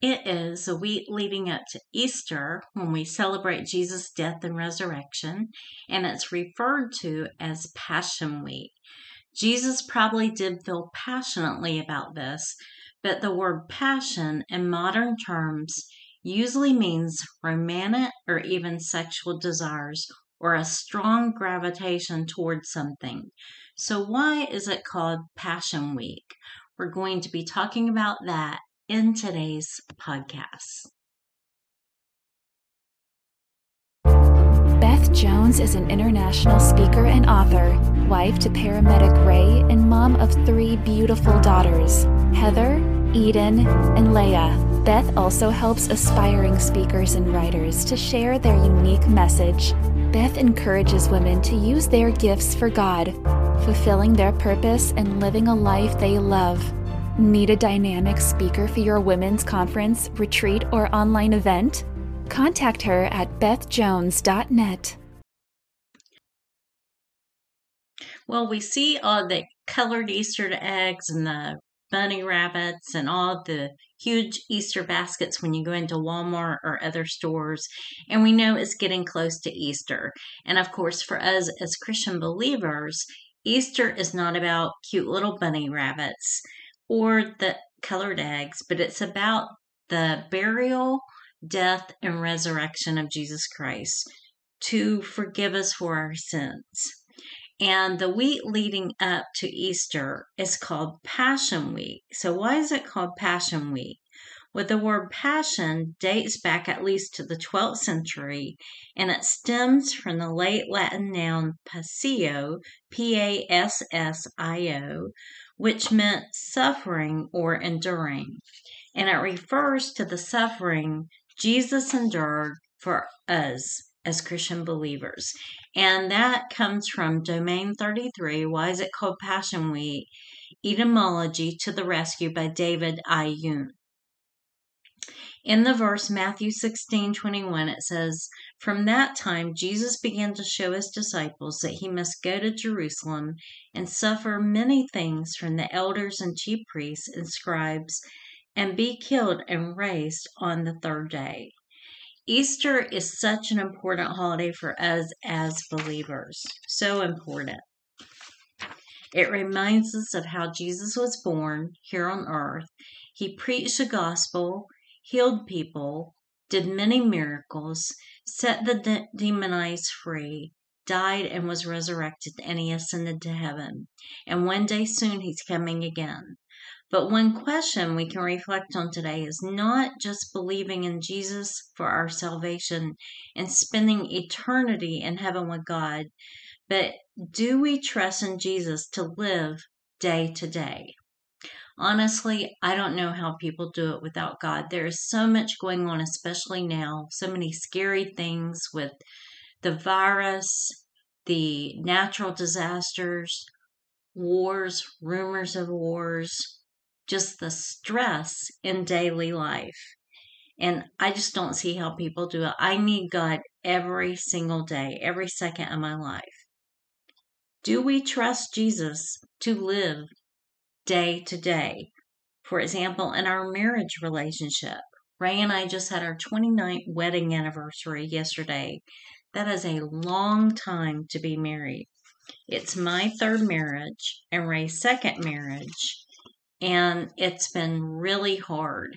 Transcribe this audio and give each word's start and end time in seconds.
It 0.00 0.28
is 0.28 0.68
a 0.68 0.76
week 0.76 1.06
leading 1.08 1.50
up 1.50 1.62
to 1.72 1.80
Easter 1.92 2.62
when 2.72 2.92
we 2.92 3.04
celebrate 3.04 3.66
Jesus' 3.66 4.12
death 4.12 4.44
and 4.44 4.56
resurrection, 4.56 5.48
and 5.88 6.06
it's 6.06 6.30
referred 6.30 6.92
to 7.00 7.26
as 7.40 7.72
Passion 7.74 8.44
Week. 8.44 8.70
Jesus 9.34 9.82
probably 9.82 10.30
did 10.30 10.64
feel 10.64 10.92
passionately 10.94 11.80
about 11.80 12.14
this, 12.14 12.54
but 13.02 13.22
the 13.22 13.34
word 13.34 13.68
passion 13.68 14.44
in 14.48 14.70
modern 14.70 15.16
terms 15.16 15.88
usually 16.22 16.72
means 16.72 17.26
romantic 17.42 18.12
or 18.28 18.38
even 18.38 18.78
sexual 18.78 19.36
desires 19.36 20.06
or 20.38 20.54
a 20.54 20.64
strong 20.64 21.32
gravitation 21.32 22.24
towards 22.24 22.70
something. 22.70 23.32
So, 23.74 24.04
why 24.04 24.44
is 24.44 24.68
it 24.68 24.84
called 24.84 25.22
Passion 25.34 25.96
Week? 25.96 26.36
We're 26.78 26.86
going 26.86 27.20
to 27.22 27.28
be 27.28 27.42
talking 27.42 27.88
about 27.88 28.18
that 28.26 28.60
in 28.88 29.12
today's 29.12 29.82
podcast. 30.00 30.86
Beth 34.80 35.12
Jones 35.12 35.60
is 35.60 35.74
an 35.74 35.90
international 35.90 36.58
speaker 36.58 37.04
and 37.04 37.28
author, 37.28 37.78
wife 38.08 38.38
to 38.38 38.48
paramedic 38.48 39.26
Ray, 39.26 39.60
and 39.70 39.90
mom 39.90 40.16
of 40.16 40.32
three 40.46 40.76
beautiful 40.76 41.38
daughters 41.40 42.04
Heather, 42.34 42.76
Eden, 43.12 43.66
and 43.66 44.08
Leia. 44.08 44.84
Beth 44.86 45.14
also 45.18 45.50
helps 45.50 45.88
aspiring 45.88 46.58
speakers 46.58 47.14
and 47.14 47.30
writers 47.30 47.84
to 47.84 47.96
share 47.96 48.38
their 48.38 48.56
unique 48.56 49.06
message. 49.06 49.74
Beth 50.12 50.38
encourages 50.38 51.10
women 51.10 51.42
to 51.42 51.54
use 51.54 51.88
their 51.88 52.10
gifts 52.10 52.54
for 52.54 52.70
God, 52.70 53.12
fulfilling 53.66 54.14
their 54.14 54.32
purpose 54.32 54.94
and 54.96 55.20
living 55.20 55.48
a 55.48 55.54
life 55.54 55.98
they 56.00 56.18
love. 56.18 56.64
Need 57.18 57.50
a 57.50 57.56
dynamic 57.56 58.20
speaker 58.20 58.68
for 58.68 58.78
your 58.78 59.00
women's 59.00 59.42
conference, 59.42 60.08
retreat, 60.14 60.62
or 60.70 60.94
online 60.94 61.32
event? 61.32 61.82
Contact 62.28 62.80
her 62.82 63.06
at 63.06 63.40
bethjones.net. 63.40 64.96
Well, 68.28 68.48
we 68.48 68.60
see 68.60 68.98
all 68.98 69.26
the 69.26 69.46
colored 69.66 70.10
Easter 70.10 70.48
eggs 70.52 71.10
and 71.10 71.26
the 71.26 71.58
bunny 71.90 72.22
rabbits 72.22 72.94
and 72.94 73.08
all 73.08 73.42
the 73.44 73.70
huge 74.00 74.38
Easter 74.48 74.84
baskets 74.84 75.42
when 75.42 75.54
you 75.54 75.64
go 75.64 75.72
into 75.72 75.96
Walmart 75.96 76.58
or 76.62 76.78
other 76.84 77.04
stores. 77.04 77.66
And 78.08 78.22
we 78.22 78.30
know 78.30 78.54
it's 78.54 78.76
getting 78.76 79.04
close 79.04 79.40
to 79.40 79.50
Easter. 79.50 80.12
And 80.46 80.56
of 80.56 80.70
course, 80.70 81.02
for 81.02 81.20
us 81.20 81.50
as 81.60 81.74
Christian 81.82 82.20
believers, 82.20 83.04
Easter 83.44 83.90
is 83.90 84.14
not 84.14 84.36
about 84.36 84.70
cute 84.88 85.08
little 85.08 85.36
bunny 85.36 85.68
rabbits 85.68 86.42
or 86.88 87.34
the 87.38 87.56
colored 87.82 88.20
eggs, 88.20 88.62
but 88.68 88.80
it's 88.80 89.00
about 89.00 89.48
the 89.88 90.24
burial, 90.30 91.00
death, 91.46 91.92
and 92.02 92.20
resurrection 92.20 92.98
of 92.98 93.10
Jesus 93.10 93.46
Christ 93.46 94.10
to 94.60 95.02
forgive 95.02 95.54
us 95.54 95.72
for 95.72 95.96
our 95.96 96.14
sins. 96.14 97.04
And 97.60 97.98
the 97.98 98.08
week 98.08 98.40
leading 98.44 98.92
up 99.00 99.26
to 99.36 99.48
Easter 99.48 100.26
is 100.36 100.56
called 100.56 101.02
Passion 101.02 101.74
Week. 101.74 102.02
So, 102.12 102.32
why 102.34 102.56
is 102.56 102.70
it 102.70 102.86
called 102.86 103.16
Passion 103.16 103.72
Week? 103.72 103.98
Well, 104.54 104.64
the 104.64 104.78
word 104.78 105.10
passion 105.10 105.94
dates 106.00 106.40
back 106.40 106.70
at 106.70 106.82
least 106.82 107.14
to 107.14 107.22
the 107.22 107.36
12th 107.36 107.76
century, 107.76 108.56
and 108.96 109.10
it 109.10 109.22
stems 109.22 109.92
from 109.92 110.18
the 110.18 110.32
late 110.32 110.70
Latin 110.70 111.12
noun 111.12 111.58
passio, 111.66 112.60
P 112.90 113.20
A 113.20 113.46
S 113.50 113.82
S 113.92 114.26
I 114.38 114.68
O, 114.82 115.10
which 115.58 115.92
meant 115.92 116.34
suffering 116.34 117.28
or 117.30 117.56
enduring. 117.56 118.38
And 118.94 119.10
it 119.10 119.16
refers 119.16 119.92
to 119.92 120.06
the 120.06 120.16
suffering 120.16 121.08
Jesus 121.38 121.92
endured 121.92 122.54
for 122.78 123.06
us 123.28 123.90
as 124.04 124.22
Christian 124.22 124.64
believers. 124.64 125.30
And 125.76 126.10
that 126.10 126.48
comes 126.50 126.88
from 126.88 127.22
Domain 127.22 127.74
33. 127.74 128.46
Why 128.46 128.70
is 128.70 128.80
it 128.80 128.92
called 128.98 129.18
Passion 129.20 129.70
Week? 129.70 130.08
Etymology 130.64 131.54
to 131.60 131.70
the 131.70 131.84
Rescue 131.84 132.32
by 132.32 132.48
David 132.48 132.98
I. 133.06 133.36
In 135.44 135.62
the 135.62 135.74
verse 135.74 136.10
Matthew 136.10 136.50
16 136.50 137.14
21, 137.14 137.68
it 137.68 137.82
says, 137.82 138.28
From 138.58 138.84
that 138.86 139.14
time 139.14 139.54
Jesus 139.54 139.96
began 139.98 140.34
to 140.34 140.42
show 140.42 140.72
his 140.72 140.88
disciples 140.88 141.58
that 141.60 141.74
he 141.74 141.88
must 141.88 142.22
go 142.22 142.40
to 142.40 142.50
Jerusalem 142.50 143.36
and 143.72 143.88
suffer 143.88 144.40
many 144.40 144.88
things 144.92 145.36
from 145.36 145.56
the 145.56 145.72
elders 145.72 146.20
and 146.20 146.36
chief 146.36 146.66
priests 146.66 147.08
and 147.08 147.28
scribes 147.28 148.00
and 148.56 148.76
be 148.76 148.96
killed 148.96 149.42
and 149.46 149.76
raised 149.76 150.28
on 150.38 150.64
the 150.64 150.74
third 150.82 151.10
day. 151.10 151.52
Easter 152.26 152.80
is 152.80 153.18
such 153.18 153.52
an 153.52 153.60
important 153.60 154.16
holiday 154.16 154.52
for 154.52 154.78
us 154.80 155.12
as 155.24 155.62
believers. 155.70 156.44
So 156.66 157.00
important. 157.00 157.60
It 159.14 159.30
reminds 159.30 159.94
us 159.94 160.12
of 160.12 160.26
how 160.26 160.52
Jesus 160.52 160.96
was 160.96 161.22
born 161.22 161.72
here 161.80 162.10
on 162.10 162.26
earth. 162.26 162.68
He 163.14 163.34
preached 163.34 163.78
the 163.78 163.86
gospel, 163.86 164.66
healed 165.08 165.46
people, 165.46 166.14
did 166.50 166.66
many 166.66 167.00
miracles, 167.00 167.94
set 168.26 168.66
the 168.66 168.74
de- 168.74 169.08
demonized 169.16 169.90
free, 169.90 170.52
died 170.84 171.24
and 171.24 171.48
was 171.48 171.64
resurrected, 171.64 172.34
and 172.42 172.58
he 172.58 172.70
ascended 172.70 173.22
to 173.22 173.32
heaven. 173.32 173.88
And 174.26 174.44
one 174.44 174.66
day 174.66 174.84
soon 174.84 175.22
he's 175.22 175.42
coming 175.42 175.82
again. 175.82 176.36
But 176.90 177.10
one 177.10 177.42
question 177.42 177.96
we 177.96 178.06
can 178.06 178.20
reflect 178.20 178.76
on 178.76 178.90
today 178.90 179.22
is 179.22 179.40
not 179.42 179.92
just 179.98 180.32
believing 180.34 180.84
in 180.84 181.00
Jesus 181.00 181.70
for 181.74 181.88
our 181.88 182.10
salvation 182.10 182.96
and 183.34 183.50
spending 183.50 184.10
eternity 184.10 185.00
in 185.00 185.16
heaven 185.16 185.48
with 185.48 185.64
God, 185.64 186.06
but 186.68 186.94
do 187.30 187.58
we 187.58 187.80
trust 187.80 188.22
in 188.22 188.38
Jesus 188.38 188.86
to 188.88 189.04
live 189.04 189.64
day 190.00 190.32
to 190.34 190.46
day? 190.46 190.94
Honestly, 191.78 192.56
I 192.62 192.74
don't 192.74 192.96
know 192.96 193.12
how 193.12 193.36
people 193.40 193.70
do 193.70 193.94
it 193.94 194.02
without 194.02 194.40
God. 194.40 194.66
There 194.70 194.86
is 194.86 195.06
so 195.06 195.26
much 195.26 195.58
going 195.60 195.88
on, 195.88 196.00
especially 196.00 196.66
now, 196.66 197.08
so 197.10 197.30
many 197.30 197.52
scary 197.52 198.12
things 198.16 198.62
with 198.72 198.92
the 199.62 199.74
virus, 199.74 200.70
the 201.26 201.74
natural 201.80 202.32
disasters, 202.32 203.44
wars, 204.14 204.84
rumors 205.00 205.56
of 205.56 205.68
wars, 205.68 206.60
just 207.06 207.40
the 207.40 207.50
stress 207.50 208.50
in 208.62 208.84
daily 208.84 209.32
life. 209.32 209.94
And 210.58 210.84
I 210.98 211.12
just 211.12 211.34
don't 211.34 211.54
see 211.54 211.74
how 211.74 211.90
people 211.90 212.26
do 212.26 212.44
it. 212.44 212.54
I 212.58 212.76
need 212.76 213.10
God 213.10 213.40
every 213.62 214.16
single 214.16 214.64
day, 214.64 214.98
every 215.00 215.28
second 215.28 215.72
of 215.72 215.78
my 215.78 215.94
life. 215.94 216.24
Do 217.62 217.80
we 217.82 218.00
trust 218.00 218.54
Jesus 218.54 219.18
to 219.40 219.54
live 219.54 220.08
day 220.88 221.20
to 221.20 221.36
day. 221.36 221.90
For 222.44 222.60
example, 222.60 223.12
in 223.12 223.26
our 223.26 223.50
marriage 223.50 223.98
relationship, 224.00 224.80
Ray 225.20 225.38
and 225.38 225.52
I 225.52 225.66
just 225.66 225.90
had 225.90 226.02
our 226.02 226.16
29th 226.16 226.84
wedding 226.88 227.34
anniversary 227.34 228.06
yesterday. 228.06 228.80
That 229.34 229.48
is 229.48 229.66
a 229.66 229.84
long 229.84 230.54
time 230.54 231.04
to 231.10 231.18
be 231.18 231.36
married. 231.36 231.88
It's 232.48 232.74
my 232.74 233.12
third 233.20 233.42
marriage 233.42 234.22
and 234.32 234.48
Ray's 234.48 234.80
second 234.80 235.22
marriage, 235.22 236.06
and 236.62 237.10
it's 237.18 237.52
been 237.52 237.82
really 237.82 238.36
hard. 238.36 238.96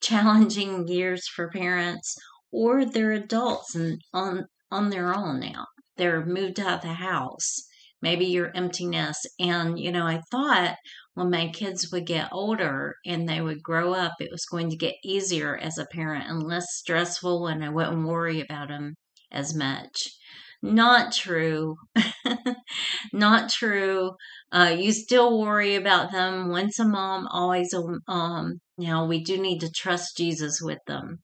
challenging 0.00 0.88
years 0.88 1.28
for 1.28 1.50
parents, 1.50 2.16
or 2.50 2.86
they're 2.86 3.12
adults 3.12 3.74
and 3.74 4.00
on 4.14 4.46
on 4.70 4.88
their 4.88 5.14
own 5.14 5.40
now. 5.40 5.66
They're 5.98 6.24
moved 6.24 6.58
out 6.58 6.76
of 6.76 6.80
the 6.80 6.94
house. 6.94 7.66
Maybe 8.00 8.24
you're 8.24 8.56
empty 8.56 8.86
nest. 8.86 9.28
And, 9.38 9.78
you 9.78 9.92
know, 9.92 10.06
I 10.06 10.22
thought 10.30 10.76
when 11.16 11.30
my 11.30 11.48
kids 11.48 11.90
would 11.90 12.04
get 12.04 12.28
older 12.30 12.96
and 13.06 13.26
they 13.26 13.40
would 13.40 13.62
grow 13.62 13.94
up, 13.94 14.12
it 14.20 14.30
was 14.30 14.44
going 14.44 14.68
to 14.68 14.76
get 14.76 14.96
easier 15.02 15.56
as 15.56 15.78
a 15.78 15.86
parent 15.86 16.28
and 16.28 16.42
less 16.42 16.66
stressful, 16.68 17.46
and 17.46 17.64
I 17.64 17.70
wouldn't 17.70 18.06
worry 18.06 18.42
about 18.42 18.68
them 18.68 18.96
as 19.32 19.54
much. 19.54 20.10
Not 20.60 21.14
true. 21.14 21.76
Not 23.14 23.48
true. 23.48 24.10
Uh, 24.52 24.76
you 24.78 24.92
still 24.92 25.40
worry 25.40 25.74
about 25.74 26.12
them. 26.12 26.50
Once 26.50 26.78
a 26.78 26.84
mom, 26.86 27.26
always 27.28 27.72
a 27.72 27.80
mom. 28.06 28.60
Now, 28.76 29.06
we 29.06 29.24
do 29.24 29.38
need 29.38 29.60
to 29.60 29.70
trust 29.70 30.18
Jesus 30.18 30.60
with 30.60 30.80
them. 30.86 31.20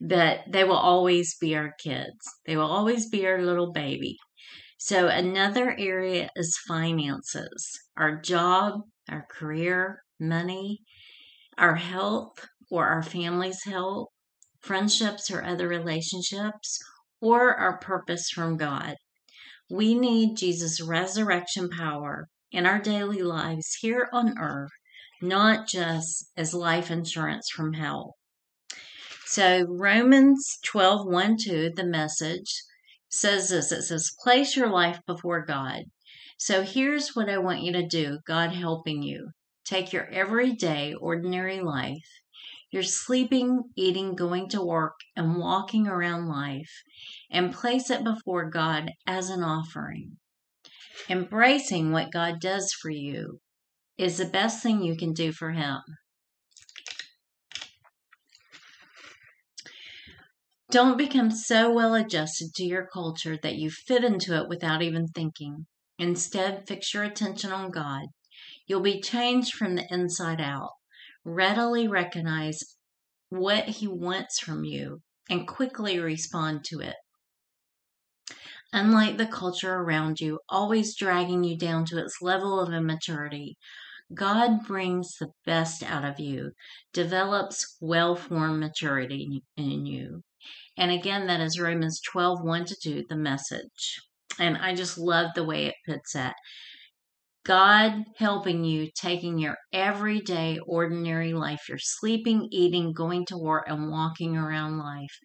But 0.00 0.42
they 0.48 0.62
will 0.62 0.76
always 0.76 1.36
be 1.40 1.56
our 1.56 1.74
kids. 1.82 2.20
They 2.46 2.56
will 2.56 2.70
always 2.70 3.08
be 3.08 3.26
our 3.26 3.42
little 3.42 3.72
baby. 3.72 4.18
So, 4.82 5.08
another 5.08 5.76
area 5.78 6.30
is 6.34 6.56
finances 6.66 7.80
our 7.98 8.16
job, 8.16 8.80
our 9.10 9.26
career, 9.30 10.02
money, 10.18 10.80
our 11.58 11.74
health 11.74 12.48
or 12.70 12.86
our 12.86 13.02
family's 13.02 13.62
health, 13.64 14.08
friendships 14.62 15.30
or 15.30 15.44
other 15.44 15.68
relationships, 15.68 16.78
or 17.20 17.54
our 17.54 17.76
purpose 17.76 18.30
from 18.30 18.56
God. 18.56 18.96
We 19.68 19.94
need 19.94 20.38
Jesus' 20.38 20.80
resurrection 20.80 21.68
power 21.68 22.28
in 22.50 22.64
our 22.64 22.78
daily 22.78 23.20
lives 23.20 23.74
here 23.82 24.08
on 24.14 24.38
earth, 24.38 24.72
not 25.20 25.68
just 25.68 26.30
as 26.38 26.54
life 26.54 26.90
insurance 26.90 27.50
from 27.50 27.74
hell. 27.74 28.14
So, 29.26 29.66
Romans 29.68 30.56
12 30.64 31.06
1 31.06 31.36
2, 31.44 31.72
the 31.76 31.84
message, 31.84 32.62
says 33.10 33.50
this 33.50 33.72
it 33.72 33.82
says, 33.82 34.14
Place 34.22 34.56
your 34.56 34.70
life 34.70 35.00
before 35.06 35.44
God. 35.44 35.84
So 36.38 36.62
here's 36.62 37.14
what 37.14 37.28
I 37.28 37.38
want 37.38 37.62
you 37.62 37.72
to 37.72 37.86
do 37.86 38.18
God 38.26 38.52
helping 38.52 39.02
you. 39.02 39.30
Take 39.64 39.92
your 39.92 40.08
everyday, 40.08 40.94
ordinary 40.94 41.60
life, 41.60 42.08
your 42.70 42.82
sleeping, 42.82 43.64
eating, 43.76 44.14
going 44.14 44.48
to 44.50 44.62
work, 44.62 44.94
and 45.14 45.36
walking 45.36 45.86
around 45.86 46.28
life, 46.28 46.82
and 47.30 47.52
place 47.52 47.90
it 47.90 48.04
before 48.04 48.48
God 48.48 48.92
as 49.06 49.28
an 49.28 49.42
offering. 49.42 50.16
Embracing 51.08 51.92
what 51.92 52.12
God 52.12 52.40
does 52.40 52.72
for 52.72 52.90
you 52.90 53.40
is 53.98 54.16
the 54.18 54.24
best 54.24 54.62
thing 54.62 54.82
you 54.82 54.96
can 54.96 55.12
do 55.12 55.32
for 55.32 55.50
Him. 55.50 55.80
Don't 60.70 60.96
become 60.96 61.32
so 61.32 61.72
well 61.72 61.94
adjusted 61.96 62.54
to 62.54 62.64
your 62.64 62.86
culture 62.86 63.36
that 63.42 63.56
you 63.56 63.70
fit 63.70 64.04
into 64.04 64.40
it 64.40 64.48
without 64.48 64.82
even 64.82 65.08
thinking. 65.08 65.66
Instead, 65.98 66.68
fix 66.68 66.94
your 66.94 67.02
attention 67.02 67.50
on 67.50 67.72
God. 67.72 68.06
You'll 68.68 68.80
be 68.80 69.00
changed 69.00 69.52
from 69.54 69.74
the 69.74 69.84
inside 69.90 70.40
out. 70.40 70.70
Readily 71.24 71.88
recognize 71.88 72.60
what 73.30 73.64
He 73.64 73.88
wants 73.88 74.38
from 74.38 74.64
you 74.64 75.02
and 75.28 75.48
quickly 75.48 75.98
respond 75.98 76.64
to 76.66 76.78
it. 76.78 76.94
Unlike 78.72 79.16
the 79.18 79.26
culture 79.26 79.74
around 79.74 80.20
you, 80.20 80.38
always 80.48 80.96
dragging 80.96 81.42
you 81.42 81.58
down 81.58 81.84
to 81.86 81.98
its 81.98 82.22
level 82.22 82.60
of 82.60 82.72
immaturity, 82.72 83.56
God 84.14 84.64
brings 84.68 85.16
the 85.16 85.32
best 85.44 85.82
out 85.82 86.04
of 86.04 86.20
you, 86.20 86.52
develops 86.92 87.76
well 87.80 88.14
formed 88.14 88.60
maturity 88.60 89.42
in 89.56 89.84
you. 89.86 90.22
And 90.76 90.90
again, 90.90 91.26
that 91.26 91.40
is 91.40 91.60
Romans 91.60 92.00
12, 92.12 92.42
1 92.42 92.64
to 92.66 92.76
2, 92.82 93.04
the 93.08 93.16
message. 93.16 94.00
And 94.38 94.56
I 94.56 94.74
just 94.74 94.96
love 94.98 95.30
the 95.34 95.44
way 95.44 95.66
it 95.66 95.74
puts 95.86 96.12
that. 96.12 96.34
God 97.44 98.04
helping 98.18 98.64
you, 98.64 98.88
taking 98.94 99.38
your 99.38 99.56
everyday, 99.72 100.58
ordinary 100.66 101.32
life, 101.32 101.68
your 101.68 101.78
sleeping, 101.78 102.48
eating, 102.50 102.92
going 102.92 103.24
to 103.26 103.38
work, 103.38 103.64
and 103.66 103.90
walking 103.90 104.36
around 104.36 104.78
life, 104.78 105.18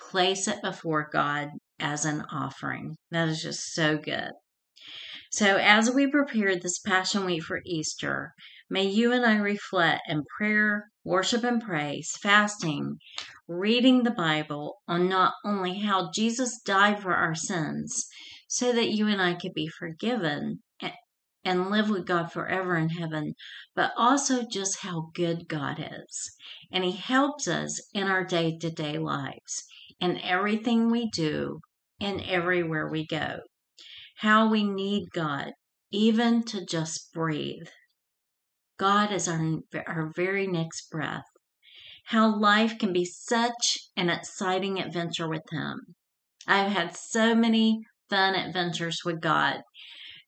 place 0.00 0.48
it 0.48 0.62
before 0.62 1.08
God 1.12 1.48
as 1.78 2.04
an 2.04 2.24
offering. 2.32 2.96
That 3.10 3.28
is 3.28 3.42
just 3.42 3.72
so 3.74 3.98
good. 3.98 4.30
So, 5.30 5.56
as 5.56 5.90
we 5.90 6.10
prepare 6.10 6.56
this 6.56 6.80
Passion 6.80 7.24
Week 7.24 7.42
for 7.42 7.60
Easter, 7.64 8.32
may 8.68 8.86
you 8.86 9.12
and 9.12 9.24
I 9.24 9.36
reflect 9.36 10.02
in 10.08 10.24
prayer, 10.38 10.89
worship, 11.04 11.44
and 11.44 11.62
praise, 11.62 12.16
fasting, 12.20 12.98
reading 13.48 14.02
the 14.02 14.10
Bible 14.10 14.78
on 14.86 15.08
not 15.08 15.34
only 15.44 15.78
how 15.78 16.10
Jesus 16.14 16.60
died 16.60 17.00
for 17.00 17.14
our 17.14 17.34
sins 17.34 18.06
so 18.48 18.72
that 18.72 18.90
you 18.90 19.06
and 19.06 19.20
I 19.20 19.34
could 19.34 19.54
be 19.54 19.68
forgiven 19.68 20.62
and 21.44 21.70
live 21.70 21.88
with 21.88 22.06
God 22.06 22.30
forever 22.30 22.76
in 22.76 22.90
heaven, 22.90 23.34
but 23.74 23.92
also 23.96 24.46
just 24.46 24.80
how 24.80 25.10
good 25.14 25.48
God 25.48 25.78
is. 25.78 26.32
And 26.70 26.84
He 26.84 26.92
helps 26.92 27.48
us 27.48 27.80
in 27.94 28.08
our 28.08 28.24
day 28.24 28.58
to 28.58 28.70
day 28.70 28.98
lives, 28.98 29.64
in 30.00 30.18
everything 30.18 30.90
we 30.90 31.08
do, 31.08 31.60
and 32.00 32.20
everywhere 32.22 32.88
we 32.90 33.06
go. 33.06 33.40
How 34.16 34.50
we 34.50 34.64
need 34.64 35.08
God, 35.14 35.52
even 35.90 36.42
to 36.44 36.64
just 36.64 37.12
breathe. 37.12 37.68
God 38.80 39.12
is 39.12 39.28
our, 39.28 39.58
our 39.86 40.10
very 40.16 40.46
next 40.46 40.90
breath 40.90 41.26
how 42.10 42.36
life 42.36 42.76
can 42.78 42.92
be 42.92 43.04
such 43.04 43.78
an 43.96 44.08
exciting 44.10 44.80
adventure 44.80 45.28
with 45.28 45.44
Him. 45.52 45.94
I've 46.46 46.72
had 46.72 46.96
so 46.96 47.36
many 47.36 47.82
fun 48.08 48.34
adventures 48.34 49.02
with 49.04 49.20
God. 49.20 49.60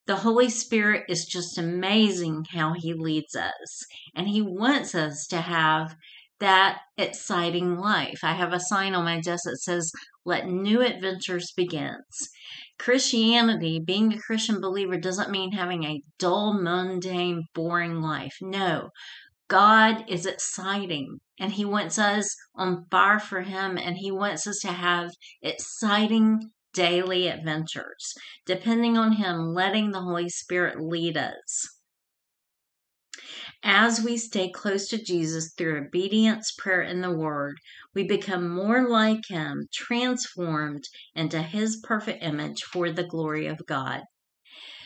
The 0.07 0.17
Holy 0.17 0.49
Spirit 0.49 1.05
is 1.09 1.25
just 1.25 1.59
amazing 1.59 2.45
how 2.53 2.75
He 2.75 2.95
leads 2.95 3.35
us, 3.35 3.85
and 4.15 4.29
He 4.29 4.43
wants 4.43 4.95
us 4.95 5.27
to 5.31 5.41
have 5.41 5.97
that 6.39 6.79
exciting 6.97 7.79
life. 7.79 8.21
I 8.23 8.35
have 8.35 8.53
a 8.53 8.61
sign 8.61 8.95
on 8.95 9.05
my 9.05 9.21
desk 9.21 9.45
that 9.47 9.59
says, 9.59 9.91
Let 10.25 10.47
new 10.47 10.83
adventures 10.83 11.53
begins. 11.57 12.29
Christianity, 12.79 13.81
being 13.85 14.13
a 14.13 14.19
Christian 14.19 14.61
believer, 14.61 14.99
doesn't 14.99 15.31
mean 15.31 15.53
having 15.53 15.85
a 15.85 16.03
dull, 16.19 16.61
mundane, 16.61 17.45
boring 17.55 18.01
life. 18.01 18.37
No, 18.41 18.91
God 19.49 20.05
is 20.09 20.27
exciting 20.27 21.21
and 21.39 21.53
He 21.53 21.65
wants 21.65 21.99
us 21.99 22.35
on 22.55 22.87
fire 22.91 23.19
for 23.19 23.43
Him 23.43 23.77
and 23.77 23.99
He 23.99 24.11
wants 24.11 24.47
us 24.47 24.61
to 24.61 24.73
have 24.73 25.11
exciting 25.43 26.51
daily 26.73 27.29
adventures, 27.29 28.15
depending 28.47 28.97
on 28.97 29.13
Him, 29.13 29.53
letting 29.53 29.91
the 29.91 30.01
Holy 30.01 30.29
Spirit 30.29 30.81
lead 30.81 31.17
us. 31.17 31.69
As 33.63 34.03
we 34.03 34.17
stay 34.19 34.51
close 34.51 34.89
to 34.89 35.03
Jesus 35.03 35.55
through 35.57 35.87
obedience, 35.87 36.53
prayer, 36.53 36.83
and 36.83 37.03
the 37.03 37.11
Word, 37.11 37.59
we 37.95 38.03
become 38.03 38.49
more 38.49 38.89
like 38.89 39.27
Him, 39.29 39.69
transformed 39.73 40.85
into 41.15 41.43
His 41.43 41.77
perfect 41.77 42.23
image 42.23 42.63
for 42.63 42.91
the 42.91 43.05
glory 43.05 43.47
of 43.47 43.67
God. 43.67 44.03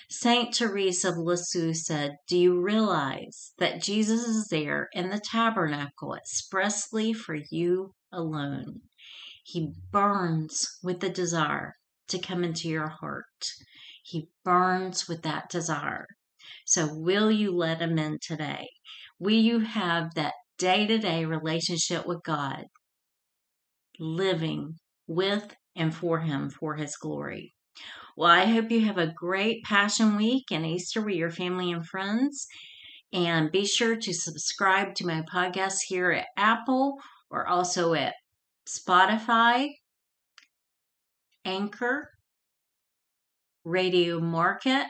Saint 0.09 0.55
Teresa 0.55 1.09
of 1.09 1.19
Lisieux 1.19 1.75
said, 1.75 2.19
Do 2.29 2.39
you 2.39 2.61
realize 2.61 3.53
that 3.59 3.83
Jesus 3.83 4.25
is 4.25 4.47
there 4.47 4.89
in 4.93 5.11
the 5.11 5.19
tabernacle 5.19 6.15
expressly 6.15 7.13
for 7.13 7.35
you 7.51 7.95
alone? 8.13 8.83
He 9.43 9.75
burns 9.91 10.79
with 10.83 11.01
the 11.01 11.11
desire 11.11 11.75
to 12.09 12.21
come 12.21 12.45
into 12.45 12.69
your 12.69 12.89
heart. 12.89 13.51
He 14.05 14.29
burns 14.45 15.09
with 15.09 15.23
that 15.23 15.51
desire. 15.51 16.07
So, 16.67 16.89
will 16.93 17.31
you 17.31 17.53
let 17.53 17.81
him 17.81 17.97
in 17.97 18.19
today? 18.21 18.69
Will 19.21 19.31
you 19.31 19.61
have 19.61 20.15
that 20.15 20.35
day 20.59 20.85
to 20.87 20.99
day 20.99 21.25
relationship 21.25 22.07
with 22.07 22.25
God, 22.25 22.65
living 24.01 24.75
with 25.07 25.55
and 25.77 25.95
for 25.95 26.19
him 26.21 26.51
for 26.51 26.75
his 26.75 26.97
glory? 26.97 27.55
Well, 28.17 28.31
I 28.31 28.47
hope 28.47 28.73
you 28.73 28.85
have 28.85 28.99
a 28.99 29.13
great 29.17 29.63
Passion 29.63 30.17
Week 30.17 30.47
and 30.51 30.67
Easter 30.67 31.01
with 31.01 31.15
your 31.15 31.31
family 31.31 31.71
and 31.71 31.87
friends. 31.87 32.49
And 33.13 33.53
be 33.53 33.65
sure 33.65 33.95
to 33.95 34.13
subscribe 34.13 34.97
to 34.97 35.07
my 35.07 35.23
podcast 35.33 35.83
here 35.87 36.11
at 36.11 36.27
Apple 36.37 36.99
or 37.31 37.47
also 37.47 37.95
at 37.95 38.15
Spotify, 38.69 39.69
Anchor, 41.45 42.11
Radio 43.65 44.19
Market, 44.19 44.87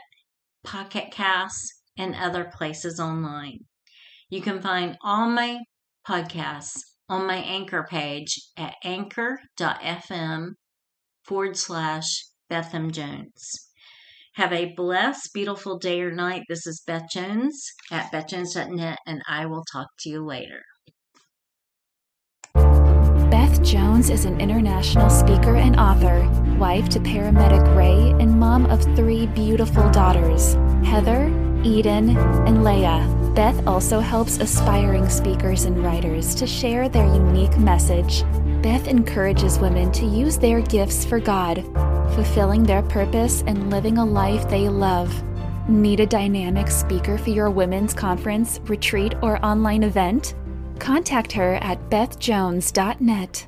Pocket 0.67 1.11
Casts, 1.11 1.81
and 1.97 2.13
other 2.13 2.43
places 2.43 2.99
online. 2.99 3.59
You 4.29 4.41
can 4.41 4.61
find 4.61 4.97
all 5.01 5.29
my 5.29 5.59
podcasts 6.05 6.79
on 7.07 7.25
my 7.25 7.37
Anchor 7.37 7.85
page 7.89 8.37
at 8.57 8.75
anchor.fm 8.83 10.49
forward 11.23 11.55
slash 11.55 12.25
Betham 12.49 12.91
Jones. 12.91 13.69
Have 14.33 14.51
a 14.51 14.73
blessed, 14.75 15.29
beautiful 15.33 15.79
day 15.79 16.01
or 16.01 16.11
night. 16.11 16.43
This 16.49 16.67
is 16.67 16.83
Beth 16.85 17.09
Jones 17.09 17.71
at 17.89 18.11
bethjones.net, 18.11 18.99
and 19.07 19.21
I 19.25 19.45
will 19.45 19.63
talk 19.71 19.87
to 19.99 20.09
you 20.09 20.25
later. 20.25 20.63
Beth 23.57 23.65
Jones 23.65 24.11
is 24.11 24.25
an 24.25 24.39
international 24.39 25.09
speaker 25.09 25.55
and 25.55 25.79
author, 25.79 26.29
wife 26.59 26.89
to 26.89 26.99
paramedic 26.99 27.75
Ray, 27.75 28.11
and 28.21 28.39
mom 28.39 28.67
of 28.67 28.83
three 28.95 29.25
beautiful 29.25 29.89
daughters 29.89 30.53
Heather, 30.85 31.25
Eden, 31.63 32.15
and 32.45 32.63
Leah. 32.63 33.03
Beth 33.33 33.65
also 33.65 33.99
helps 33.99 34.37
aspiring 34.37 35.09
speakers 35.09 35.65
and 35.65 35.83
writers 35.83 36.35
to 36.35 36.45
share 36.45 36.87
their 36.87 37.07
unique 37.07 37.57
message. 37.57 38.23
Beth 38.61 38.87
encourages 38.87 39.57
women 39.57 39.91
to 39.93 40.05
use 40.05 40.37
their 40.37 40.61
gifts 40.61 41.03
for 41.03 41.19
God, 41.19 41.63
fulfilling 42.13 42.61
their 42.61 42.83
purpose 42.83 43.43
and 43.47 43.71
living 43.71 43.97
a 43.97 44.05
life 44.05 44.47
they 44.51 44.69
love. 44.69 45.11
Need 45.67 45.99
a 45.99 46.05
dynamic 46.05 46.69
speaker 46.69 47.17
for 47.17 47.31
your 47.31 47.49
women's 47.49 47.95
conference, 47.95 48.59
retreat, 48.65 49.15
or 49.23 49.43
online 49.43 49.81
event? 49.81 50.35
Contact 50.79 51.31
her 51.33 51.55
at 51.55 51.89
bethjones.net. 51.89 53.47